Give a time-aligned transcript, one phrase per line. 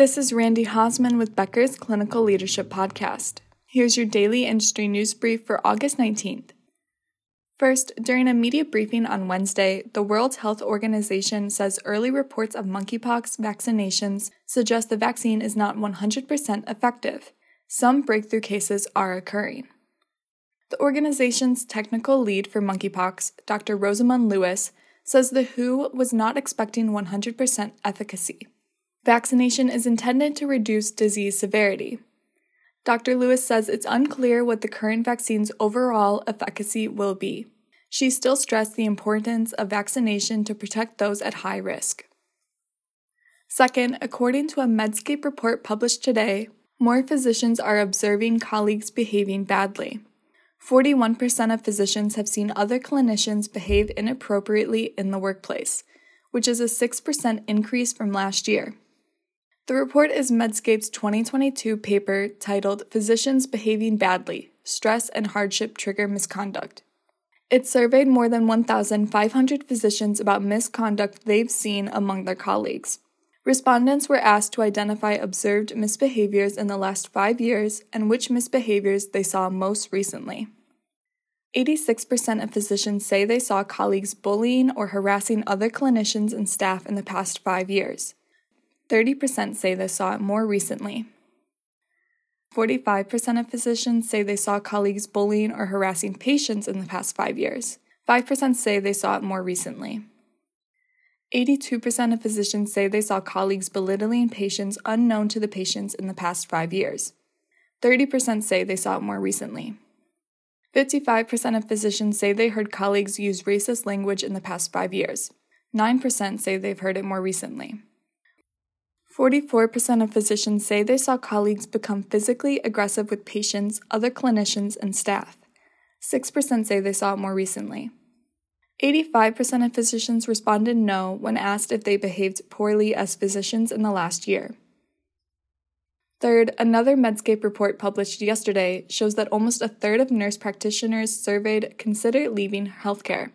[0.00, 3.40] This is Randy Hosman with Becker's Clinical Leadership Podcast.
[3.66, 6.52] Here's your daily industry news brief for August 19th.
[7.58, 12.64] First, during a media briefing on Wednesday, the World Health Organization says early reports of
[12.64, 17.32] monkeypox vaccinations suggest the vaccine is not 100% effective.
[17.68, 19.68] Some breakthrough cases are occurring.
[20.70, 23.76] The organization's technical lead for monkeypox, Dr.
[23.76, 24.72] Rosamund Lewis,
[25.04, 28.48] says the WHO was not expecting 100% efficacy.
[29.04, 32.00] Vaccination is intended to reduce disease severity.
[32.84, 33.16] Dr.
[33.16, 37.46] Lewis says it's unclear what the current vaccine's overall efficacy will be.
[37.88, 42.04] She still stressed the importance of vaccination to protect those at high risk.
[43.48, 46.48] Second, according to a Medscape report published today,
[46.78, 50.00] more physicians are observing colleagues behaving badly.
[50.62, 55.84] 41% of physicians have seen other clinicians behave inappropriately in the workplace,
[56.32, 58.74] which is a 6% increase from last year.
[59.66, 66.82] The report is Medscape's 2022 paper titled Physicians Behaving Badly Stress and Hardship Trigger Misconduct.
[67.50, 73.00] It surveyed more than 1,500 physicians about misconduct they've seen among their colleagues.
[73.44, 79.12] Respondents were asked to identify observed misbehaviors in the last five years and which misbehaviors
[79.12, 80.48] they saw most recently.
[81.56, 86.94] 86% of physicians say they saw colleagues bullying or harassing other clinicians and staff in
[86.94, 88.14] the past five years.
[88.90, 91.06] 30% say they saw it more recently.
[92.54, 97.38] 45% of physicians say they saw colleagues bullying or harassing patients in the past five
[97.38, 97.78] years.
[98.08, 100.02] 5% say they saw it more recently.
[101.32, 106.14] 82% of physicians say they saw colleagues belittling patients unknown to the patients in the
[106.14, 107.12] past five years.
[107.82, 109.76] 30% say they saw it more recently.
[110.74, 115.30] 55% of physicians say they heard colleagues use racist language in the past five years.
[115.74, 117.80] 9% say they've heard it more recently.
[119.16, 124.94] 44% of physicians say they saw colleagues become physically aggressive with patients, other clinicians, and
[124.94, 125.36] staff.
[126.00, 127.90] 6% say they saw it more recently.
[128.82, 133.90] 85% of physicians responded no when asked if they behaved poorly as physicians in the
[133.90, 134.54] last year.
[136.20, 141.76] Third, another Medscape report published yesterday shows that almost a third of nurse practitioners surveyed
[141.78, 143.32] consider leaving healthcare.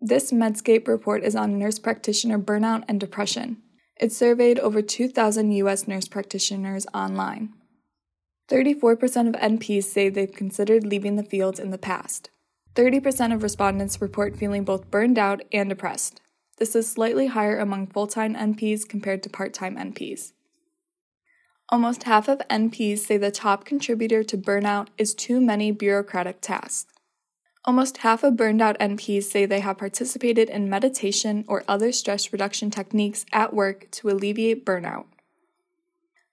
[0.00, 3.62] This Medscape report is on nurse practitioner burnout and depression.
[4.00, 5.86] It surveyed over 2,000 U.S.
[5.86, 7.54] nurse practitioners online.
[8.48, 12.30] 34% of NPs say they've considered leaving the field in the past.
[12.74, 16.20] 30% of respondents report feeling both burned out and depressed.
[16.58, 20.32] This is slightly higher among full time NPs compared to part time NPs.
[21.70, 26.93] Almost half of NPs say the top contributor to burnout is too many bureaucratic tasks.
[27.66, 32.30] Almost half of burned out NPs say they have participated in meditation or other stress
[32.30, 35.06] reduction techniques at work to alleviate burnout.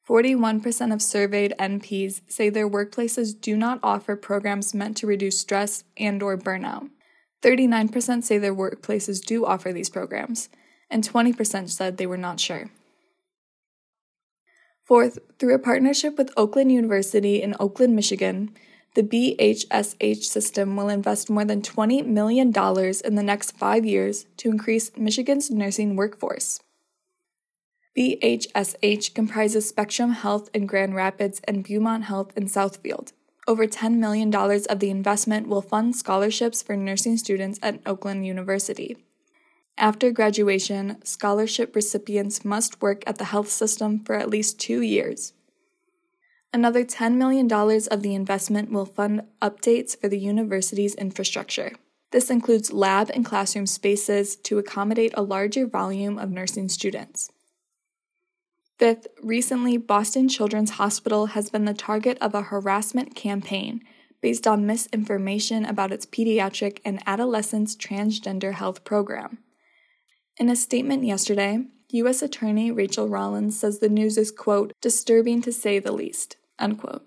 [0.08, 5.86] 41% of surveyed NPs say their workplaces do not offer programs meant to reduce stress
[5.96, 6.90] and or burnout.
[7.42, 10.50] 39% say their workplaces do offer these programs,
[10.90, 12.70] and 20% said they were not sure.
[14.84, 18.54] Fourth, through a partnership with Oakland University in Oakland, Michigan,
[18.94, 24.50] the BHSH system will invest more than $20 million in the next five years to
[24.50, 26.60] increase Michigan's nursing workforce.
[27.98, 33.12] BHSH comprises Spectrum Health in Grand Rapids and Beaumont Health in Southfield.
[33.48, 38.98] Over $10 million of the investment will fund scholarships for nursing students at Oakland University.
[39.78, 45.34] After graduation, scholarship recipients must work at the health system for at least two years.
[46.54, 51.72] Another $10 million of the investment will fund updates for the university's infrastructure.
[52.12, 57.32] This includes lab and classroom spaces to accommodate a larger volume of nursing students.
[58.78, 63.82] Fifth, recently, Boston Children's Hospital has been the target of a harassment campaign
[64.22, 69.38] based on misinformation about its pediatric and adolescent transgender health program.
[70.38, 72.22] In a statement yesterday, U.S.
[72.22, 76.38] Attorney Rachael Rollins says the news is, quote, disturbing to say the least.
[76.62, 77.06] Unquote.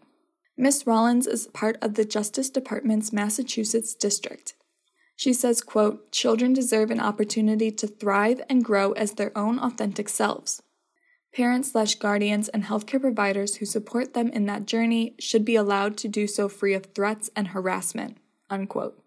[0.57, 0.87] Ms.
[0.87, 4.55] Rollins is part of the Justice Department's Massachusetts district.
[5.17, 10.09] She says, quote, children deserve an opportunity to thrive and grow as their own authentic
[10.09, 10.61] selves.
[11.35, 15.97] Parents slash guardians and healthcare providers who support them in that journey should be allowed
[15.99, 18.19] to do so free of threats and harassment.
[18.51, 19.01] Unquote.